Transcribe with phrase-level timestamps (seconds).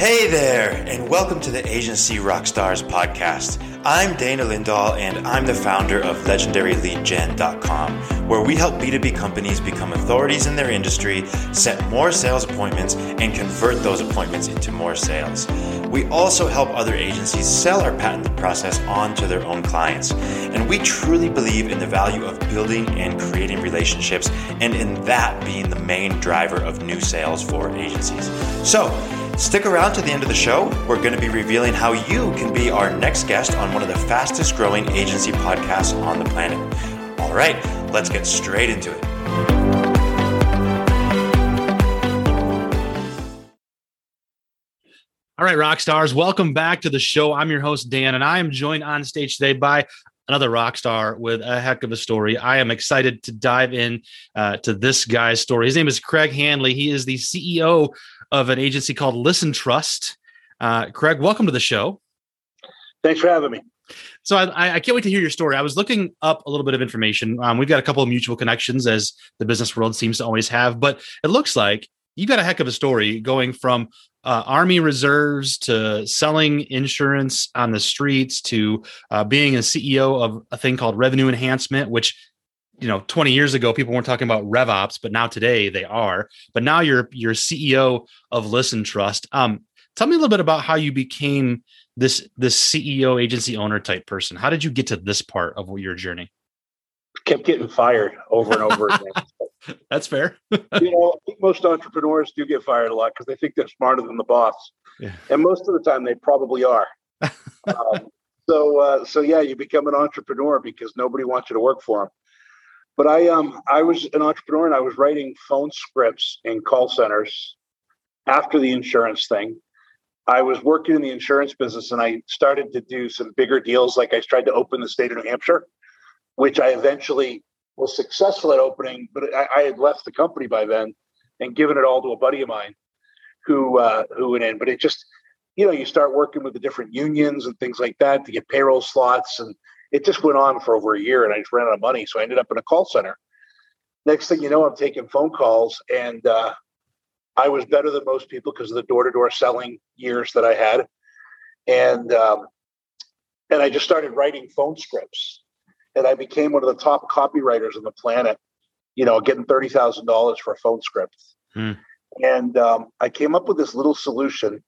[0.00, 3.58] Hey there, and welcome to the Agency Rockstars podcast.
[3.84, 9.92] I'm Dana Lindahl, and I'm the founder of LegendaryLeadGen.com, where we help B2B companies become
[9.92, 15.46] authorities in their industry, set more sales appointments, and convert those appointments into more sales.
[15.88, 20.12] We also help other agencies sell our patented process on to their own clients.
[20.12, 24.30] And we truly believe in the value of building and creating relationships,
[24.62, 28.30] and in that being the main driver of new sales for agencies.
[28.66, 28.88] So,
[29.40, 30.66] Stick around to the end of the show.
[30.86, 33.88] We're going to be revealing how you can be our next guest on one of
[33.88, 36.58] the fastest growing agency podcasts on the planet.
[37.18, 37.56] All right,
[37.90, 39.02] let's get straight into it.
[45.38, 47.32] All right, rock stars, welcome back to the show.
[47.32, 49.86] I'm your host, Dan, and I am joined on stage today by
[50.28, 52.36] another rock star with a heck of a story.
[52.36, 54.02] I am excited to dive in
[54.36, 55.66] uh, to this guy's story.
[55.66, 56.74] His name is Craig Handley.
[56.74, 57.94] He is the CEO
[58.32, 60.16] of an agency called ListenTrust.
[60.60, 62.00] Uh, Craig, welcome to the show.
[63.02, 63.60] Thanks for having me.
[64.22, 65.56] So I, I, can't wait to hear your story.
[65.56, 67.42] I was looking up a little bit of information.
[67.42, 70.48] Um, we've got a couple of mutual connections, as the business world seems to always
[70.48, 73.88] have, but it looks like you've got a heck of a story going from
[74.22, 80.42] uh, Army reserves to selling insurance on the streets to uh, being a CEO of
[80.50, 82.14] a thing called revenue enhancement, which
[82.80, 86.28] you know 20 years ago people weren't talking about revops but now today they are.
[86.54, 89.60] But now you're you're ceo of ListenTrust um
[89.96, 91.62] tell me a little bit about how you became
[91.96, 94.36] this this ceo agency owner type person.
[94.36, 96.32] How did you get to this part of your journey?
[97.26, 99.76] Kept getting fired over and over again.
[99.90, 100.36] That's fair.
[100.50, 103.68] You know i think most entrepreneurs do get fired a lot because they think they're
[103.68, 104.72] smarter than the boss.
[104.98, 105.12] Yeah.
[105.30, 106.86] and most of the time they probably are.
[107.66, 108.08] Um,
[108.48, 112.00] so uh, so yeah you become an entrepreneur because nobody wants you to work for
[112.00, 112.08] them
[113.00, 116.86] but I um I was an entrepreneur and I was writing phone scripts in call
[116.86, 117.56] centers
[118.26, 119.58] after the insurance thing.
[120.26, 123.96] I was working in the insurance business and I started to do some bigger deals.
[123.96, 125.66] Like I tried to open the state of New Hampshire,
[126.34, 127.42] which I eventually
[127.78, 130.94] was successful at opening, but I, I had left the company by then
[131.40, 132.74] and given it all to a buddy of mine
[133.46, 134.58] who uh, who went in.
[134.58, 135.06] But it just,
[135.56, 138.46] you know, you start working with the different unions and things like that to get
[138.50, 139.54] payroll slots and
[139.92, 142.06] it just went on for over a year and I just ran out of money.
[142.06, 143.18] So I ended up in a call center.
[144.06, 146.54] Next thing you know, I'm taking phone calls and uh,
[147.36, 150.44] I was better than most people because of the door to door selling years that
[150.44, 150.86] I had.
[151.66, 152.46] And, um,
[153.50, 155.42] and I just started writing phone scripts
[155.94, 158.38] and I became one of the top copywriters on the planet,
[158.94, 161.16] you know, getting $30,000 for a phone script.
[161.54, 161.72] Hmm.
[162.22, 164.62] And um, I came up with this little solution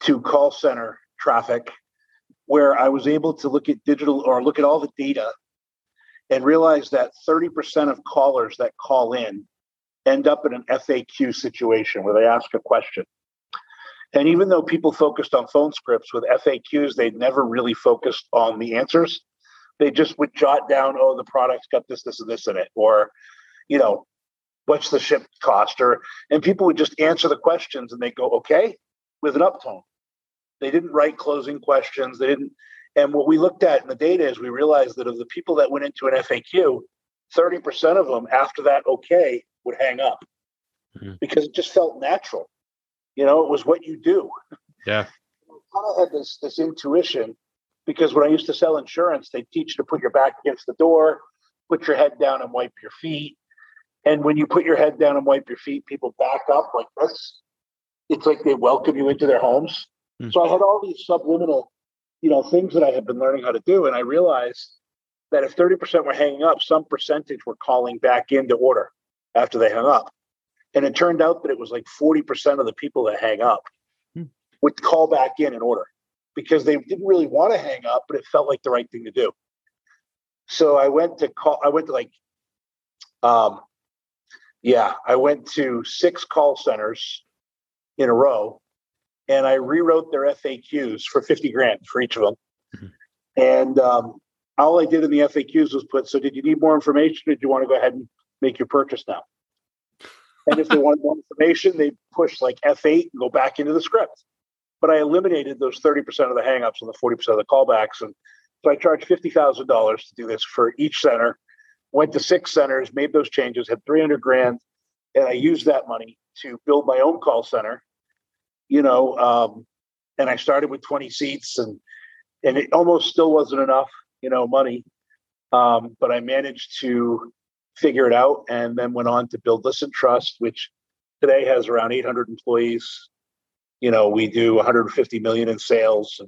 [0.00, 1.70] to call center traffic
[2.46, 5.32] where I was able to look at digital or look at all the data
[6.30, 9.46] and realize that 30% of callers that call in
[10.06, 13.04] end up in an FAQ situation where they ask a question.
[14.14, 18.58] And even though people focused on phone scripts with FAQs, they'd never really focused on
[18.58, 19.20] the answers.
[19.78, 22.68] They just would jot down, oh, the product's got this, this, and this in it,
[22.74, 23.10] or,
[23.68, 24.06] you know,
[24.64, 25.80] what's the ship cost?
[25.80, 28.76] Or and people would just answer the questions and they go, okay,
[29.22, 29.82] with an uptone.
[30.60, 32.18] They didn't write closing questions.
[32.18, 32.52] They didn't.
[32.96, 35.54] And what we looked at in the data is we realized that of the people
[35.56, 36.80] that went into an FAQ,
[37.36, 40.24] 30% of them after that okay would hang up
[40.96, 41.14] mm-hmm.
[41.20, 42.48] because it just felt natural.
[43.14, 44.30] You know, it was what you do.
[44.86, 45.06] Yeah.
[45.48, 47.36] I kind of had this this intuition
[47.86, 50.66] because when I used to sell insurance, they teach you to put your back against
[50.66, 51.20] the door,
[51.68, 53.36] put your head down and wipe your feet.
[54.04, 56.86] And when you put your head down and wipe your feet, people back up like
[57.00, 57.40] this.
[58.08, 59.86] It's like they welcome you into their homes.
[60.22, 60.32] Mm.
[60.32, 61.72] So I had all these subliminal,
[62.22, 63.86] you know, things that I had been learning how to do.
[63.86, 64.76] And I realized
[65.32, 68.90] that if 30% were hanging up, some percentage were calling back into order
[69.34, 70.12] after they hung up.
[70.74, 73.62] And it turned out that it was like 40% of the people that hang up
[74.16, 74.28] mm.
[74.62, 75.86] would call back in in order
[76.34, 79.04] because they didn't really want to hang up, but it felt like the right thing
[79.04, 79.32] to do.
[80.48, 82.10] So I went to call, I went to like,
[83.22, 83.60] um,
[84.62, 87.24] yeah, I went to six call centers
[87.98, 88.60] in a row
[89.28, 92.34] and I rewrote their FAQs for 50 grand for each of them.
[92.76, 92.86] Mm-hmm.
[93.42, 94.14] And um,
[94.58, 97.22] all I did in the FAQs was put, so did you need more information?
[97.26, 98.08] Or did you want to go ahead and
[98.40, 99.22] make your purchase now?
[100.46, 103.80] And if they wanted more information, they push like F8 and go back into the
[103.80, 104.24] script.
[104.80, 106.00] But I eliminated those 30%
[106.30, 108.00] of the hangups and the 40% of the callbacks.
[108.00, 108.14] And
[108.64, 111.38] so I charged $50,000 to do this for each center.
[111.92, 114.60] Went to six centers, made those changes, had 300 grand.
[115.14, 117.82] And I used that money to build my own call center
[118.68, 119.66] you know, um,
[120.18, 121.78] and I started with 20 seats and
[122.42, 123.90] and it almost still wasn't enough,
[124.20, 124.84] you know, money.
[125.52, 127.32] Um, but I managed to
[127.76, 130.70] figure it out and then went on to build ListenTrust, which
[131.20, 133.08] today has around 800 employees.
[133.80, 136.20] You know, we do 150 million in sales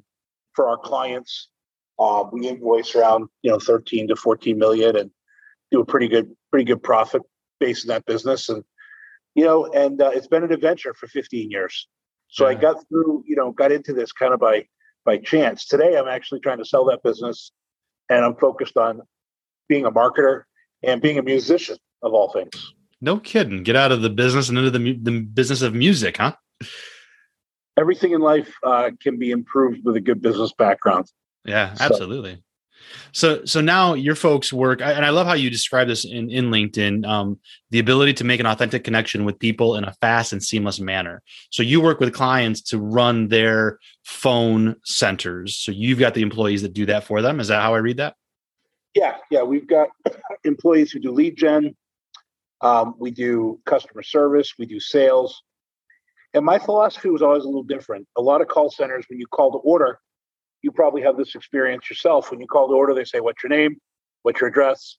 [0.55, 1.49] for our clients.
[1.99, 5.11] Uh, we invoice around you know 13 to 14 million and
[5.71, 7.23] do a pretty good pretty good profit
[7.61, 8.49] based in that business.
[8.49, 8.63] And
[9.35, 11.89] you know, and uh, it's been an adventure for 15 years.
[12.29, 12.57] So yeah.
[12.57, 14.67] I got through, you know, got into this kind of by
[15.05, 15.67] by chance.
[15.67, 17.53] Today, I'm actually trying to sell that business,
[18.11, 19.01] and I'm focused on
[19.69, 20.43] being a marketer
[20.83, 22.73] and being a musician of all things.
[23.01, 23.63] No kidding.
[23.63, 26.35] Get out of the business and into the, the business of music, huh?
[27.79, 31.07] Everything in life uh, can be improved with a good business background.
[31.45, 32.35] Yeah, absolutely.
[32.35, 32.41] So,
[33.13, 36.51] so so now your folks work, and I love how you describe this in in
[36.51, 37.07] LinkedIn.
[37.07, 37.39] Um,
[37.71, 41.23] the ability to make an authentic connection with people in a fast and seamless manner.
[41.51, 45.57] So, you work with clients to run their phone centers.
[45.57, 47.41] So, you've got the employees that do that for them.
[47.41, 48.15] Is that how I read that?
[48.95, 49.43] Yeah, yeah.
[49.43, 49.89] We've got
[50.45, 51.77] employees who do lead gen.
[52.61, 54.55] Um, we do customer service.
[54.59, 55.43] We do sales.
[56.35, 58.07] And my philosophy was always a little different.
[58.17, 59.99] A lot of call centers, when you call to order,
[60.63, 62.31] you probably have this experience yourself.
[62.31, 63.81] When you call to order, they say, What's your name?
[64.23, 64.97] What's your address?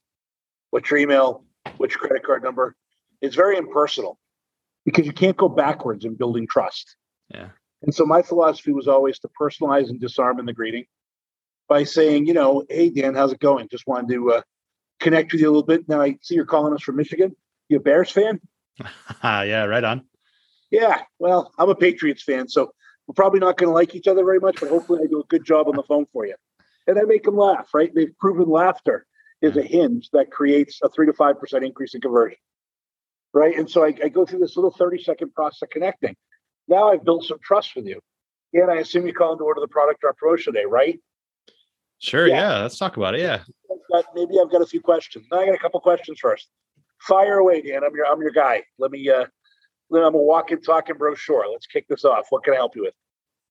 [0.72, 1.44] What's your email?
[1.78, 2.76] What's your credit card number?
[3.22, 4.20] It's very impersonal
[4.86, 6.96] because you can't go backwards in building trust.
[7.34, 7.50] Yeah.
[7.82, 10.86] And so my philosophy was always to personalize and disarm in the greeting
[11.68, 13.68] by saying, you know, hey Dan, how's it going?
[13.70, 14.42] Just wanted to uh,
[15.00, 15.88] connect with you a little bit.
[15.88, 17.36] Now I see you're calling us from Michigan.
[17.70, 18.40] You a Bears fan?
[19.24, 20.06] yeah, right on.
[20.72, 22.72] Yeah, well, I'm a Patriots fan, so
[23.10, 25.24] we're probably not going to like each other very much, but hopefully I do a
[25.24, 26.36] good job on the phone for you.
[26.86, 27.92] And I make them laugh, right?
[27.92, 29.08] They've proven laughter
[29.42, 32.38] is a hinge that creates a three to 5% increase in conversion,
[33.34, 33.58] right?
[33.58, 36.16] And so I, I go through this little 30 second process of connecting.
[36.68, 38.00] Now I've built some trust with you.
[38.54, 41.00] And I assume you call to order the product or promotion day, right?
[41.98, 42.28] Sure.
[42.28, 42.36] Yeah.
[42.36, 42.62] yeah.
[42.62, 43.22] Let's talk about it.
[43.22, 43.42] Yeah.
[44.14, 45.26] maybe I've got a few questions.
[45.32, 46.48] Now I got a couple questions first.
[47.00, 47.84] Fire away, Dan.
[47.84, 48.64] I'm your I'm your guy.
[48.78, 49.26] Let me uh
[49.90, 51.46] then I'm a walking, talking brochure.
[51.52, 52.28] Let's kick this off.
[52.30, 52.94] What can I help you with?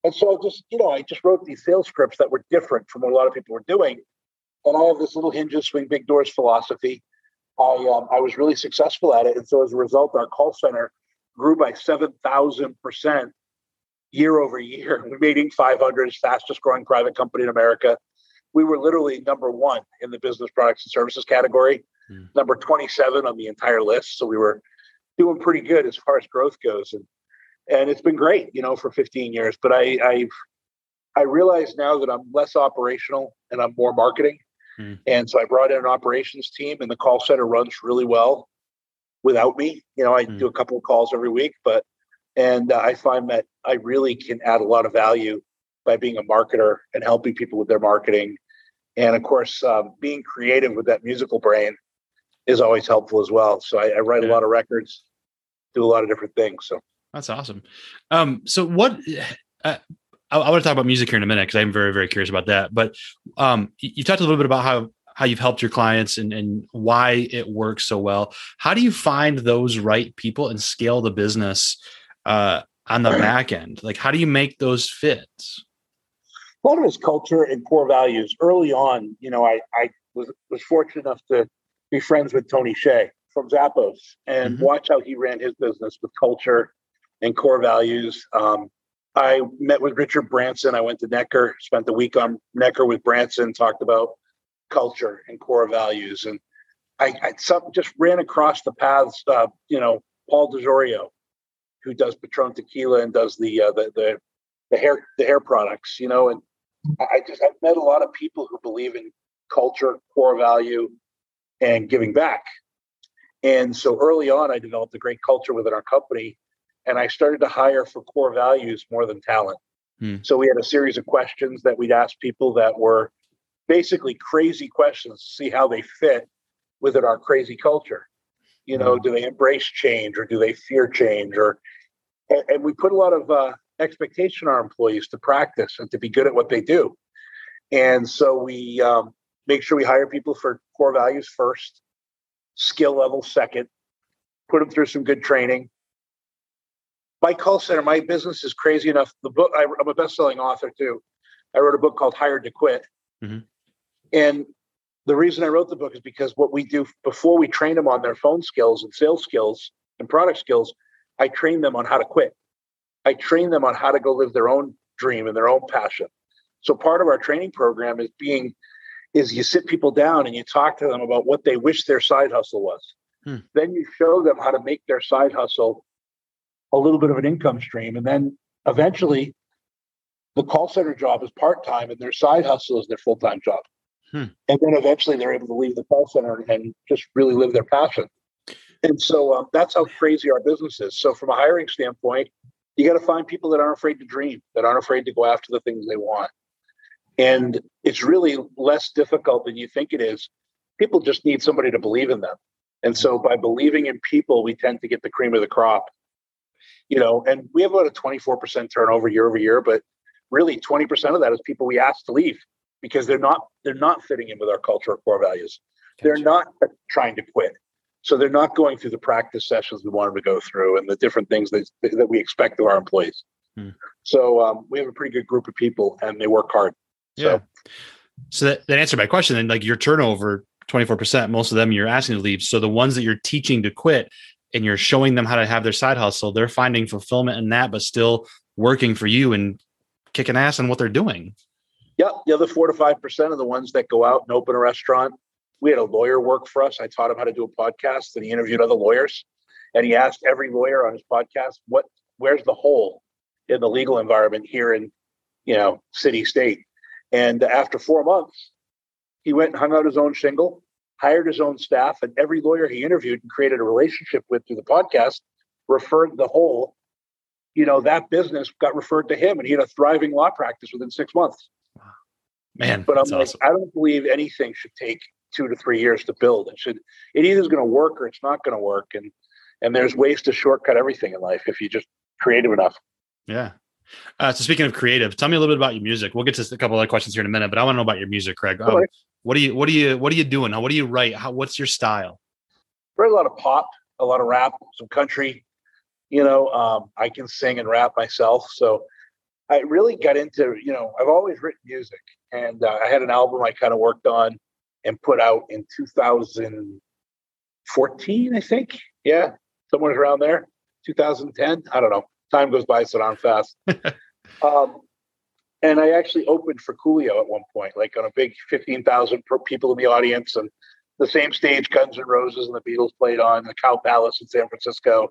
[0.03, 2.89] And so I just, you know, I just wrote these sales scripts that were different
[2.89, 3.99] from what a lot of people were doing.
[4.65, 7.03] And I have this little hinges swing big doors philosophy.
[7.59, 10.53] I um, I was really successful at it, and so as a result, our call
[10.53, 10.91] center
[11.37, 13.31] grew by seven thousand percent
[14.11, 15.05] year over year.
[15.09, 15.53] We made Inc.
[15.53, 17.97] 500, fastest growing private company in America.
[18.53, 22.27] We were literally number one in the business products and services category, mm.
[22.35, 24.17] number 27 on the entire list.
[24.17, 24.61] So we were
[25.19, 27.05] doing pretty good as far as growth goes, and
[27.69, 29.55] and it's been great, you know, for 15 years.
[29.61, 30.29] But I I've
[31.15, 34.39] I realize now that I'm less operational and I'm more marketing,
[34.79, 34.97] mm.
[35.05, 38.49] and so I brought in an operations team, and the call center runs really well
[39.21, 39.83] without me.
[39.95, 40.39] You know, I mm.
[40.39, 41.83] do a couple of calls every week, but
[42.35, 45.41] and uh, I find that I really can add a lot of value
[45.85, 48.37] by being a marketer and helping people with their marketing.
[48.95, 51.75] And of course, um, being creative with that musical brain
[52.47, 53.61] is always helpful as well.
[53.61, 54.29] So I, I write yeah.
[54.29, 55.03] a lot of records
[55.73, 56.65] do a lot of different things.
[56.65, 56.79] So
[57.13, 57.63] that's awesome.
[58.11, 58.99] Um, so what?
[59.63, 59.77] Uh,
[60.31, 62.07] I, I want to talk about music here in a minute because I'm very, very
[62.07, 62.73] curious about that.
[62.73, 62.95] But
[63.37, 66.31] um, you, you talked a little bit about how how you've helped your clients and,
[66.31, 68.33] and why it works so well.
[68.57, 71.77] How do you find those right people and scale the business
[72.25, 73.83] uh, on the back end?
[73.83, 75.65] Like, how do you make those fits?
[76.63, 78.33] A lot of it's culture and core values.
[78.39, 81.49] Early on, you know, I, I was, was fortunate enough to
[81.91, 83.97] be friends with Tony Hsieh from Zappos
[84.27, 84.63] and mm-hmm.
[84.63, 86.73] watch how he ran his business with culture
[87.21, 88.25] and core values.
[88.33, 88.69] Um,
[89.15, 90.75] I met with Richard Branson.
[90.75, 94.09] I went to Necker, spent the week on Necker with Branson, talked about
[94.69, 96.25] culture and core values.
[96.25, 96.39] And
[96.99, 101.07] I, I some, just ran across the paths, uh, you know, Paul DeJoria,
[101.83, 104.17] who does Patron Tequila and does the, uh, the, the,
[104.69, 106.41] the hair, the hair products, you know, and
[106.99, 109.11] I just, I've met a lot of people who believe in
[109.51, 110.89] culture, core value,
[111.61, 112.43] and giving back.
[113.43, 116.37] And so early on, I developed a great culture within our company,
[116.85, 119.57] and I started to hire for core values more than talent.
[119.99, 120.17] Hmm.
[120.23, 123.11] So we had a series of questions that we'd ask people that were
[123.67, 126.27] basically crazy questions to see how they fit
[126.81, 128.07] within our crazy culture.
[128.65, 129.01] You know, hmm.
[129.01, 131.35] do they embrace change or do they fear change?
[131.37, 131.59] Or
[132.29, 135.89] and, and we put a lot of uh, expectation on our employees to practice and
[135.91, 136.95] to be good at what they do.
[137.71, 139.13] And so we um,
[139.49, 141.81] make sure we hire people for core values first
[142.53, 143.67] skill level second,
[144.47, 145.69] put them through some good training.
[147.21, 149.11] My call center, my business is crazy enough.
[149.23, 151.01] The book, I, am a best-selling author too.
[151.55, 152.85] I wrote a book called Hired to Quit,
[153.23, 153.39] mm-hmm.
[154.13, 154.45] and
[155.07, 157.87] the reason I wrote the book is because what we do before we train them
[157.87, 160.75] on their phone skills and sales skills and product skills,
[161.17, 162.35] I train them on how to quit.
[163.03, 166.07] I train them on how to go live their own dream and their own passion.
[166.61, 168.53] So part of our training program is being
[169.13, 171.99] is you sit people down and you talk to them about what they wish their
[171.99, 172.95] side hustle was.
[173.23, 173.37] Hmm.
[173.53, 175.85] Then you show them how to make their side hustle
[176.71, 177.95] a little bit of an income stream.
[177.95, 178.37] And then
[178.67, 179.33] eventually
[180.35, 183.39] the call center job is part time and their side hustle is their full time
[183.43, 183.59] job.
[184.11, 184.25] Hmm.
[184.47, 187.63] And then eventually they're able to leave the call center and just really live their
[187.63, 188.05] passion.
[188.83, 190.99] And so um, that's how crazy our business is.
[190.99, 192.29] So, from a hiring standpoint,
[192.77, 195.25] you got to find people that aren't afraid to dream, that aren't afraid to go
[195.25, 196.31] after the things they want.
[197.19, 200.29] And it's really less difficult than you think it is.
[200.79, 202.35] People just need somebody to believe in them.
[202.81, 205.83] And so by believing in people, we tend to get the cream of the crop.
[206.87, 209.83] You know, and we have about a 24% turnover year over year, but
[210.31, 212.37] really 20% of that is people we ask to leave
[212.81, 215.59] because they're not they're not fitting in with our culture or core values.
[216.01, 216.47] They're not
[216.89, 217.51] trying to quit.
[218.01, 220.89] So they're not going through the practice sessions we want them to go through and
[220.89, 223.25] the different things that, that we expect of our employees.
[223.57, 223.69] Hmm.
[224.03, 226.73] So um, we have a pretty good group of people and they work hard.
[227.19, 227.39] Yeah.
[227.39, 227.41] So,
[228.29, 229.37] so that, that answered my question.
[229.37, 232.41] And like your turnover, 24%, most of them you're asking to leave.
[232.41, 234.11] So the ones that you're teaching to quit
[234.53, 237.71] and you're showing them how to have their side hustle, they're finding fulfillment in that,
[237.71, 239.61] but still working for you and
[240.13, 241.35] kicking ass on what they're doing.
[241.97, 242.09] Yeah.
[242.25, 245.13] The other four to 5% of the ones that go out and open a restaurant
[245.61, 246.79] we had a lawyer work for us.
[246.79, 249.25] I taught him how to do a podcast, and he interviewed other lawyers.
[249.75, 251.85] And he asked every lawyer on his podcast, "What?
[252.17, 253.01] Where's the hole
[253.47, 254.91] in the legal environment here in,
[255.45, 256.65] you know, city state?"
[257.11, 258.51] And after four months,
[259.23, 260.63] he went and hung out his own shingle,
[260.97, 264.57] hired his own staff, and every lawyer he interviewed and created a relationship with through
[264.57, 265.21] the podcast
[265.67, 266.75] referred the whole.
[267.55, 270.69] You know, that business got referred to him, and he had a thriving law practice
[270.71, 271.49] within six months.
[272.55, 273.39] Man, but I'm like, awesome.
[273.41, 274.99] I don't believe anything should take
[275.33, 276.49] two to three years to build.
[276.49, 276.77] It should
[277.13, 278.91] it either is going to work or it's not going to work.
[278.93, 279.11] And
[279.61, 281.87] and there's ways to shortcut everything in life if you just
[282.19, 282.75] creative enough.
[283.27, 283.51] Yeah.
[284.19, 286.13] Uh, so speaking of creative, tell me a little bit about your music.
[286.13, 287.77] We'll get to a couple other questions here in a minute, but I want to
[287.77, 288.61] know about your music, Craig.
[288.61, 288.85] Um,
[289.23, 290.53] what do you what do you what are you doing?
[290.53, 291.15] What do you write?
[291.15, 292.19] How, what's your style?
[292.97, 293.69] Write a lot of pop,
[293.99, 295.45] a lot of rap, some country.
[296.09, 298.85] You know, um, I can sing and rap myself, so
[299.49, 300.55] I really got into.
[300.61, 303.79] You know, I've always written music, and uh, I had an album I kind of
[303.79, 304.37] worked on
[304.85, 308.79] and put out in 2014, I think.
[309.03, 309.31] Yeah,
[309.69, 310.47] somewhere around there.
[310.85, 311.63] 2010.
[311.71, 312.05] I don't know.
[312.31, 313.55] Time goes by so darn fast.
[314.41, 314.81] um,
[315.61, 319.71] and I actually opened for Coolio at one point, like on a big 15,000 people
[319.71, 320.49] in the audience, and
[320.99, 324.27] the same stage Guns N' Roses and the Beatles played on the Cow Palace in
[324.27, 325.09] San Francisco.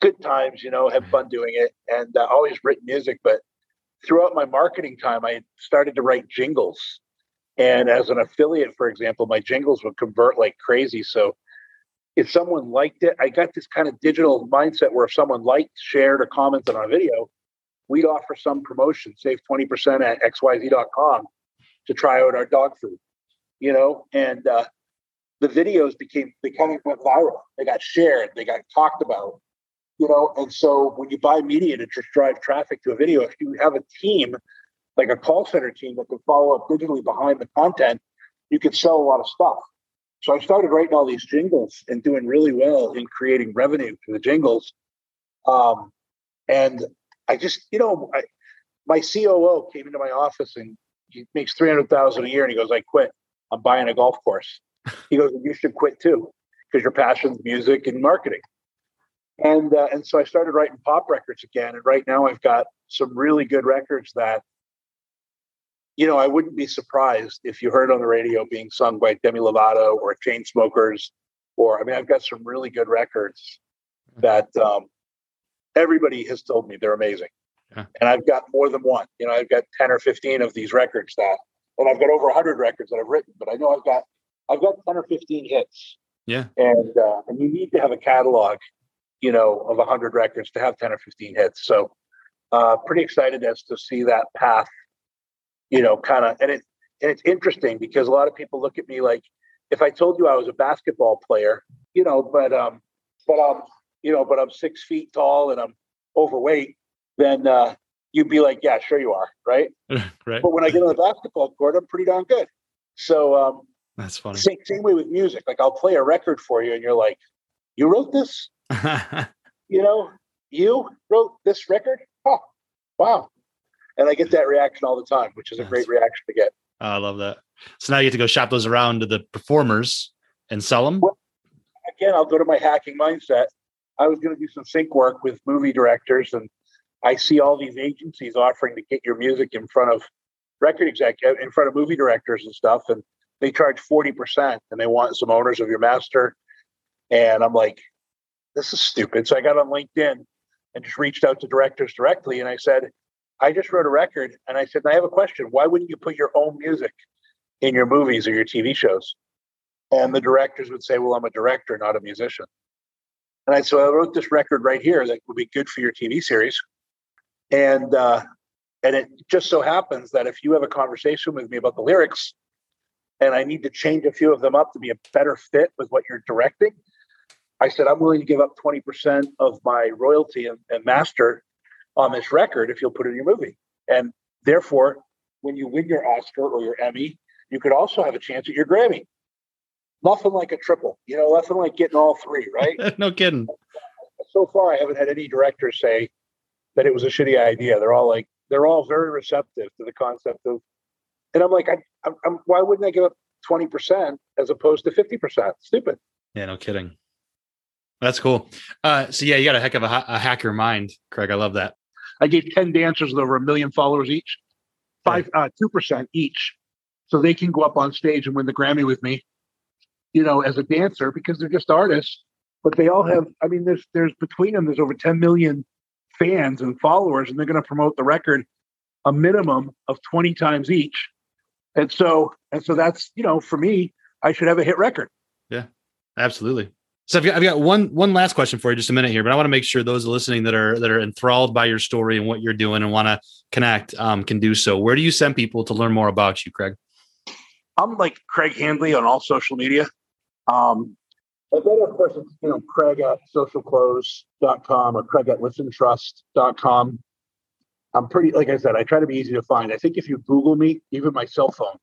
[0.00, 3.20] Good times, you know, had fun doing it, and uh, always written music.
[3.24, 3.40] But
[4.06, 7.00] throughout my marketing time, I started to write jingles
[7.56, 11.02] and as an affiliate, for example, my jingles would convert like crazy.
[11.02, 11.36] So
[12.16, 15.70] if someone liked it, I got this kind of digital mindset where if someone liked,
[15.74, 17.28] shared, or commented on a video,
[17.88, 21.26] we'd offer some promotion, save 20% at xyz.com
[21.86, 22.98] to try out our dog food,
[23.58, 24.06] you know?
[24.12, 24.64] And uh,
[25.40, 27.40] the videos became, they kind of went viral.
[27.58, 29.40] They got shared, they got talked about,
[29.98, 30.32] you know?
[30.36, 33.56] And so when you buy media to just drive traffic to a video, if you
[33.60, 34.36] have a team
[34.96, 38.00] like a call center team that can follow up digitally behind the content,
[38.50, 39.58] you can sell a lot of stuff.
[40.24, 44.12] So I started writing all these jingles and doing really well in creating revenue for
[44.12, 44.72] the jingles.
[45.46, 45.90] Um,
[46.48, 46.82] and
[47.28, 48.22] I just, you know, I,
[48.86, 50.78] my COO came into my office and
[51.10, 53.10] he makes 300,000 a year and he goes, I quit.
[53.52, 54.60] I'm buying a golf course.
[55.10, 56.30] He goes, you should quit too
[56.72, 58.40] because your passion's music and marketing.
[59.38, 61.74] And, uh, and so I started writing pop records again.
[61.74, 64.42] And right now I've got some really good records that
[65.96, 69.14] you know, I wouldn't be surprised if you heard on the radio being sung by
[69.22, 71.10] Demi Lovato or Chainsmokers,
[71.56, 73.60] or I mean, I've got some really good records
[74.16, 74.86] that um,
[75.76, 77.28] everybody has told me they're amazing,
[77.76, 77.86] yeah.
[78.00, 79.06] and I've got more than one.
[79.18, 81.38] You know, I've got ten or fifteen of these records that,
[81.78, 83.32] and I've got over hundred records that I've written.
[83.38, 84.02] But I know I've got
[84.50, 85.98] I've got ten or fifteen hits.
[86.26, 88.58] Yeah, and uh, and you need to have a catalog,
[89.20, 91.64] you know, of hundred records to have ten or fifteen hits.
[91.66, 91.92] So,
[92.50, 94.66] uh, pretty excited as to see that path
[95.74, 96.62] you know, kind of, and it
[97.02, 99.24] and it's interesting because a lot of people look at me like,
[99.72, 101.64] if I told you I was a basketball player,
[101.94, 102.80] you know, but um,
[103.26, 103.62] but I'm,
[104.02, 105.74] you know, but I'm six feet tall and I'm
[106.16, 106.76] overweight,
[107.18, 107.74] then uh,
[108.12, 109.70] you'd be like, yeah, sure you are, right?
[109.90, 110.42] right.
[110.42, 112.46] But when I get on the basketball court, I'm pretty darn good.
[112.94, 113.62] So um,
[113.96, 114.38] that's funny.
[114.38, 115.42] Same, same way with music.
[115.48, 117.18] Like I'll play a record for you, and you're like,
[117.74, 118.48] you wrote this?
[119.68, 120.10] you know,
[120.50, 121.98] you wrote this record?
[122.24, 122.38] Oh,
[122.96, 123.30] wow
[123.96, 126.52] and I get that reaction all the time, which is a great reaction to get.
[126.80, 127.38] Oh, I love that.
[127.78, 130.12] So now you get to go shop those around to the performers
[130.50, 131.00] and sell them.
[131.00, 131.18] Well,
[131.96, 133.46] again, I'll go to my hacking mindset.
[133.98, 136.48] I was going to do some sync work with movie directors, and
[137.04, 140.02] I see all these agencies offering to get your music in front of
[140.60, 143.02] record exec, uh, in front of movie directors and stuff, and
[143.40, 146.34] they charge forty percent, and they want some owners of your master.
[147.10, 147.80] And I'm like,
[148.56, 149.28] this is stupid.
[149.28, 150.24] So I got on LinkedIn
[150.74, 152.40] and just reached out to directors directly.
[152.40, 152.90] And I said,
[153.40, 154.36] I just wrote a record.
[154.48, 155.46] And I said, I have a question.
[155.50, 156.92] Why wouldn't you put your own music
[157.60, 159.14] in your movies or your TV shows?
[159.90, 162.46] And the directors would say, Well, I'm a director, not a musician.
[163.46, 165.92] And I said, I wrote this record right here that would be good for your
[165.92, 166.58] TV series.
[167.50, 168.24] And uh,
[168.82, 171.82] and it just so happens that if you have a conversation with me about the
[171.82, 172.34] lyrics
[173.20, 175.72] and I need to change a few of them up to be a better fit
[175.78, 176.72] with what you're directing,
[177.60, 181.42] I said, I'm willing to give up 20% of my royalty and, and master
[181.96, 183.56] on this record if you'll put it in your movie.
[183.88, 184.12] And
[184.44, 184.98] therefore,
[185.42, 187.18] when you win your Oscar or your Emmy,
[187.50, 189.06] you could also have a chance at your Grammy.
[190.02, 192.98] Nothing like a triple, you know, nothing like getting all three, right?
[192.98, 193.46] no kidding.
[194.30, 196.10] So far, I haven't had any director say
[196.76, 197.78] that it was a shitty idea.
[197.78, 200.60] They're all like, they're all very receptive to the concept of,
[201.32, 203.14] and I'm like, I, I'm, I'm, why wouldn't I give up
[203.50, 205.52] 20% as opposed to 50%?
[205.60, 205.98] Stupid.
[206.34, 206.96] Yeah, no kidding.
[208.00, 208.50] That's cool.
[208.82, 211.30] Uh, so yeah, you got a heck of a, a hacker mind, Craig.
[211.30, 211.74] I love that.
[212.20, 214.38] I gave 10 dancers with over a million followers each,
[215.04, 216.54] five, uh, 2% each.
[217.06, 219.24] So they can go up on stage and win the Grammy with me,
[220.12, 222.22] you know, as a dancer because they're just artists.
[222.62, 225.66] But they all have, I mean, there's, there's between them, there's over 10 million
[226.18, 228.46] fans and followers, and they're going to promote the record
[229.04, 231.10] a minimum of 20 times each.
[231.74, 233.92] And so, and so that's, you know, for me,
[234.22, 235.08] I should have a hit record.
[235.50, 235.64] Yeah,
[236.16, 236.70] absolutely.
[237.06, 239.22] So I've got, I've got one one last question for you, just a minute here,
[239.22, 241.78] but I want to make sure those listening that are that are enthralled by your
[241.78, 243.20] story and what you're doing and want to
[243.52, 244.78] connect um, can do so.
[244.78, 246.74] Where do you send people to learn more about you, Craig?
[247.76, 249.86] I'm like Craig Handley on all social media.
[250.50, 250.96] Um,
[251.52, 256.98] and then of course it's you know Craig at socialclose.com or Craig at listentrust.com.
[257.92, 259.72] I'm pretty like I said, I try to be easy to find.
[259.72, 261.76] I think if you Google me, even my cell phone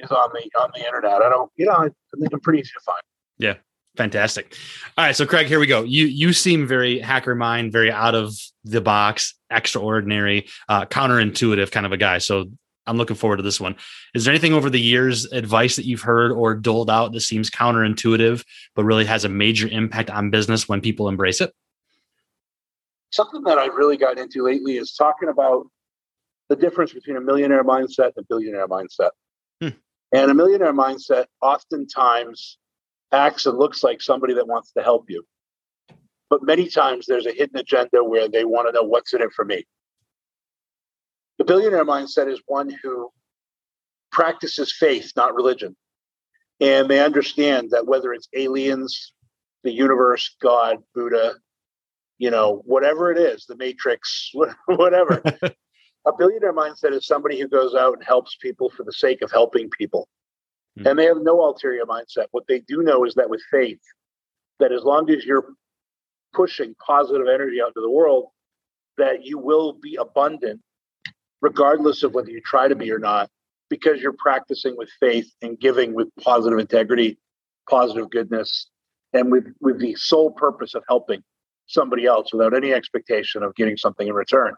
[0.00, 1.22] is on the on the internet.
[1.22, 1.88] I don't, you know, I
[2.18, 3.00] think I'm pretty easy to find.
[3.38, 3.54] Yeah,
[3.98, 4.54] Fantastic.
[4.96, 5.82] All right, so Craig, here we go.
[5.82, 11.84] You you seem very hacker mind, very out of the box, extraordinary, uh, counterintuitive kind
[11.84, 12.18] of a guy.
[12.18, 12.44] So
[12.86, 13.74] I'm looking forward to this one.
[14.14, 17.50] Is there anything over the years, advice that you've heard or doled out that seems
[17.50, 18.44] counterintuitive,
[18.76, 21.52] but really has a major impact on business when people embrace it?
[23.10, 25.66] Something that I've really got into lately is talking about
[26.48, 29.10] the difference between a millionaire mindset and a billionaire mindset.
[29.60, 29.70] Hmm.
[30.12, 32.58] And a millionaire mindset oftentimes
[33.12, 35.24] acts and looks like somebody that wants to help you.
[36.30, 39.32] But many times there's a hidden agenda where they want to know what's in it
[39.32, 39.64] for me.
[41.38, 43.10] The billionaire mindset is one who
[44.10, 45.76] practices faith, not religion.
[46.60, 49.12] And they understand that whether it's aliens,
[49.62, 51.34] the universe, God, Buddha,
[52.18, 54.30] you know, whatever it is, the matrix,
[54.66, 55.22] whatever.
[56.06, 59.30] a billionaire mindset is somebody who goes out and helps people for the sake of
[59.30, 60.08] helping people.
[60.78, 60.86] Mm-hmm.
[60.86, 62.26] And they have no ulterior mindset.
[62.30, 63.80] What they do know is that with faith,
[64.60, 65.46] that as long as you're
[66.32, 68.26] pushing positive energy out into the world,
[68.96, 70.60] that you will be abundant,
[71.40, 73.28] regardless of whether you try to be or not,
[73.70, 77.18] because you're practicing with faith and giving with positive integrity,
[77.68, 78.68] positive goodness,
[79.12, 81.22] and with, with the sole purpose of helping
[81.66, 84.54] somebody else without any expectation of getting something in return.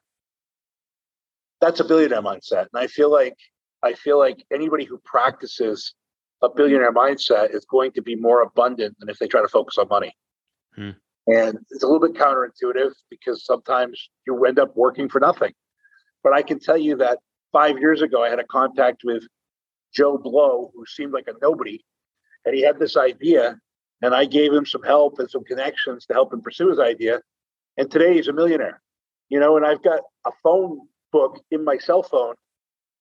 [1.61, 2.67] That's a billionaire mindset.
[2.73, 3.37] And I feel like
[3.83, 5.95] I feel like anybody who practices
[6.43, 9.79] a billionaire mindset is going to be more abundant than if they try to focus
[9.79, 10.15] on money.
[10.75, 10.91] Hmm.
[11.27, 15.53] And it's a little bit counterintuitive because sometimes you end up working for nothing.
[16.23, 17.19] But I can tell you that
[17.53, 19.25] five years ago, I had a contact with
[19.95, 21.85] Joe Blow, who seemed like a nobody,
[22.45, 23.59] and he had this idea,
[24.03, 27.21] and I gave him some help and some connections to help him pursue his idea.
[27.77, 28.81] And today he's a millionaire,
[29.29, 29.57] you know.
[29.57, 30.81] And I've got a phone
[31.13, 32.35] book in my cell phone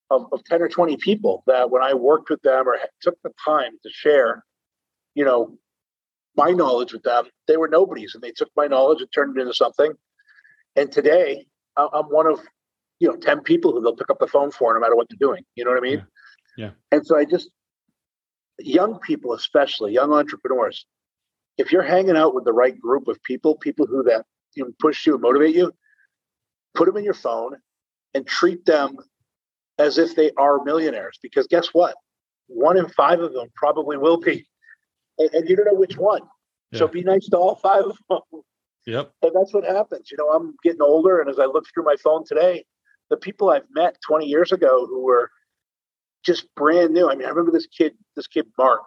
[0.10, 3.32] of, of 10 or 20 people that when I worked with them or took the
[3.44, 4.44] time to share,
[5.16, 5.58] you know,
[6.36, 9.42] my knowledge with them, they were nobodies and they took my knowledge and turned it
[9.42, 9.92] into something.
[10.76, 11.46] And today
[11.78, 12.40] I'm one of,
[13.00, 15.18] you know, 10 people who they'll pick up the phone for no matter what they're
[15.20, 15.44] doing.
[15.56, 16.06] You know what I mean?
[16.58, 16.66] Yeah.
[16.66, 16.72] yeah.
[16.92, 17.50] And so I just,
[18.60, 20.86] young people, especially young entrepreneurs,
[21.58, 24.72] if you're hanging out with the right group of people, people who that you know,
[24.80, 25.72] push you and motivate you,
[26.76, 27.58] put them in your phone
[28.14, 28.98] and treat them
[29.80, 31.96] as if they are millionaires because guess what?
[32.48, 34.46] One in five of them probably will be.
[35.18, 36.22] And, and you don't know which one.
[36.72, 36.80] Yeah.
[36.80, 38.42] So be nice to all five of them.
[38.86, 39.12] Yep.
[39.22, 40.10] And that's what happens.
[40.12, 41.22] You know, I'm getting older.
[41.22, 42.64] And as I look through my phone today,
[43.10, 45.30] the people I've met 20 years ago who were
[46.26, 47.10] just brand new.
[47.10, 48.82] I mean, I remember this kid, this kid, Mark,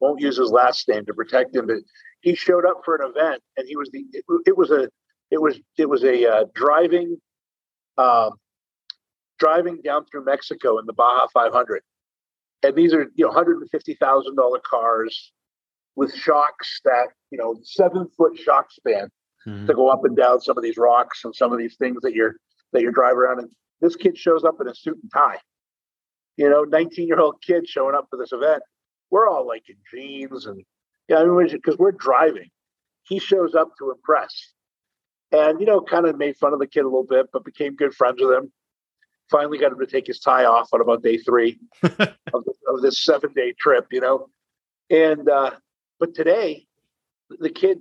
[0.00, 1.76] won't use his last name to protect him, but
[2.22, 4.88] he showed up for an event and he was the, it, it was a,
[5.30, 7.16] it was, it was a uh, driving,
[7.98, 8.32] um,
[9.42, 11.82] driving down through Mexico in the Baja 500.
[12.62, 15.32] And these are, you know, $150,000 cars
[15.96, 19.08] with shocks that, you know, seven foot shock span.
[19.46, 19.66] mm-hmm.
[19.66, 22.14] to go up and down some of these rocks and some of these things that
[22.14, 22.34] you're
[22.72, 23.40] that you're driving around.
[23.40, 23.50] And
[23.80, 25.40] this kid shows up in a suit and tie.
[26.36, 28.62] You know, 19 year old kid showing up for this event.
[29.10, 30.62] We're all like in jeans and
[31.08, 32.48] yeah, I mean, because we're driving.
[33.02, 34.54] He shows up to impress,
[35.32, 37.74] and you know, kind of made fun of the kid a little bit, but became
[37.74, 38.52] good friends with him.
[39.32, 43.02] Finally, got him to take his tie off on about day three of, of this
[43.02, 43.86] seven day trip.
[43.90, 44.28] You know,
[44.90, 45.52] and uh,
[45.98, 46.66] but today,
[47.40, 47.80] the kid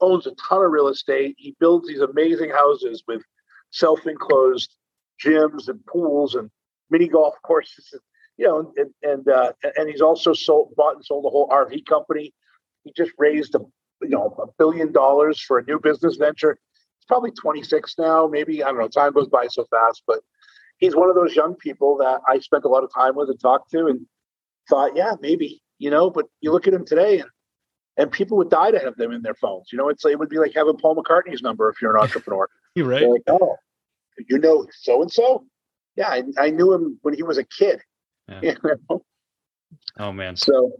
[0.00, 1.34] owns a ton of real estate.
[1.38, 3.22] He builds these amazing houses with
[3.70, 4.76] self-enclosed
[5.24, 6.50] gyms and pools and
[6.90, 7.94] mini golf courses.
[8.36, 11.86] You know, and and uh, and he's also sold, bought and sold a whole RV
[11.86, 12.34] company.
[12.84, 13.60] He just raised a
[14.02, 16.58] you know a billion dollars for a new business venture.
[16.98, 18.26] He's probably 26 now.
[18.26, 18.88] Maybe I don't know.
[18.88, 20.20] Time goes by so fast, but
[20.82, 23.40] he's one of those young people that I spent a lot of time with and
[23.40, 24.04] talked to, and
[24.68, 26.10] thought, yeah, maybe you know.
[26.10, 27.30] But you look at him today, and
[27.96, 29.68] and people would die to have them in their phones.
[29.72, 32.48] You know, it's it would be like having Paul McCartney's number if you're an entrepreneur.
[32.74, 33.08] you're right.
[33.08, 33.56] Like, oh,
[34.28, 35.46] you know so and so.
[35.94, 37.80] Yeah, I, I, knew him when he was a kid.
[38.26, 38.40] Yeah.
[38.64, 39.02] You know?
[39.98, 40.36] Oh man.
[40.36, 40.72] So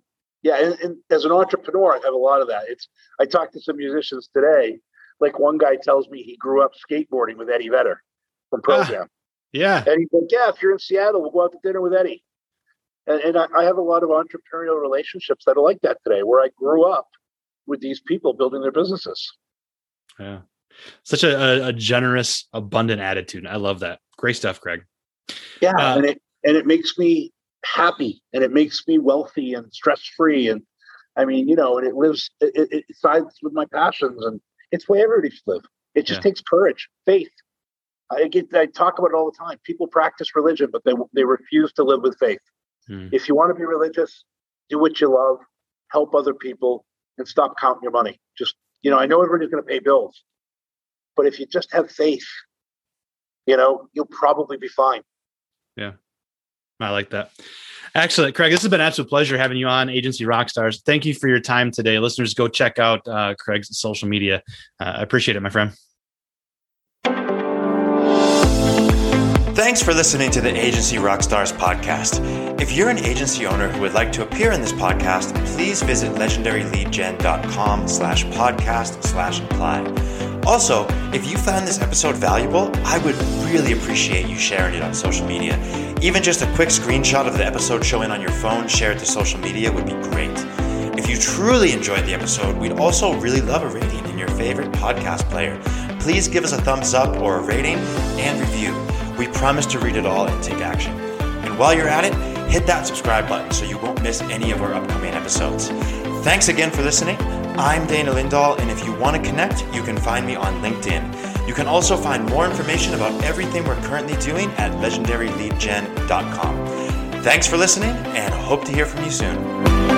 [0.43, 2.65] yeah, and, and, as an entrepreneur, I have a lot of that.
[2.69, 2.89] It's
[3.21, 4.79] I talked to some musicians today.
[5.21, 8.03] Like one guy tells me he grew up skateboarding with Eddie Vedder
[8.51, 9.09] from ah, Pearl Jam.
[9.53, 9.85] Yeah.
[9.87, 12.23] And he's like, Yeah, if you're in Seattle, we'll go out to dinner with Eddie.
[13.07, 16.23] And, and I, I have a lot of entrepreneurial relationships that are like that today,
[16.23, 17.09] where I grew up
[17.67, 19.33] with these people building their businesses.
[20.19, 20.41] Yeah.
[21.03, 23.47] Such a, a generous, abundant attitude.
[23.47, 24.01] I love that.
[24.17, 24.85] Great stuff, Craig.
[25.61, 25.73] Yeah.
[25.79, 27.33] Uh, and it and it makes me
[27.65, 30.49] happy and it makes me wealthy and stress free.
[30.49, 30.63] And
[31.17, 34.41] I mean, you know, and it lives it, it, it sides with my passions and
[34.71, 35.63] it's the way everybody should live.
[35.95, 36.31] It just yeah.
[36.31, 37.31] takes courage, faith.
[38.13, 39.59] I get I talk about it all the time.
[39.65, 42.41] People practice religion, but they they refuse to live with faith.
[42.87, 43.09] Hmm.
[43.13, 44.25] If you want to be religious,
[44.69, 45.39] do what you love,
[45.91, 46.85] help other people,
[47.19, 48.21] and stop counting your money.
[48.37, 50.25] Just, you know, I know everybody's going to pay bills,
[51.17, 52.27] but if you just have faith,
[53.47, 55.03] you know, you'll probably be fine.
[55.77, 55.93] Yeah.
[56.81, 57.31] I like that.
[57.95, 58.51] Excellent, Craig.
[58.51, 60.83] This has been an absolute pleasure having you on Agency Rockstars.
[60.83, 61.99] Thank you for your time today.
[61.99, 64.43] Listeners, go check out uh, Craig's social media.
[64.81, 65.73] Uh, I appreciate it, my friend.
[69.63, 72.61] Thanks for listening to the Agency Rockstars podcast.
[72.61, 76.17] If you're an agency owner who would like to appear in this podcast, please visit
[76.17, 79.85] legendaryleadgen.com slash podcast slash apply.
[80.45, 83.15] Also, if you found this episode valuable, I would
[83.53, 85.57] really appreciate you sharing it on social media.
[86.03, 89.39] Even just a quick screenshot of the episode showing on your phone shared to social
[89.39, 90.37] media would be great.
[90.99, 94.73] If you truly enjoyed the episode, we'd also really love a rating in your favorite
[94.73, 95.57] podcast player.
[96.01, 97.77] Please give us a thumbs up or a rating
[98.19, 98.92] and review.
[99.19, 100.99] We promise to read it all and take action.
[101.45, 102.15] And while you're at it,
[102.51, 105.69] hit that subscribe button so you won't miss any of our upcoming episodes.
[106.23, 107.17] Thanks again for listening.
[107.59, 111.47] I'm Dana Lindahl, and if you want to connect, you can find me on LinkedIn.
[111.47, 117.23] You can also find more information about everything we're currently doing at legendaryleadgen.com.
[117.23, 119.92] Thanks for listening, and hope to hear from you soon.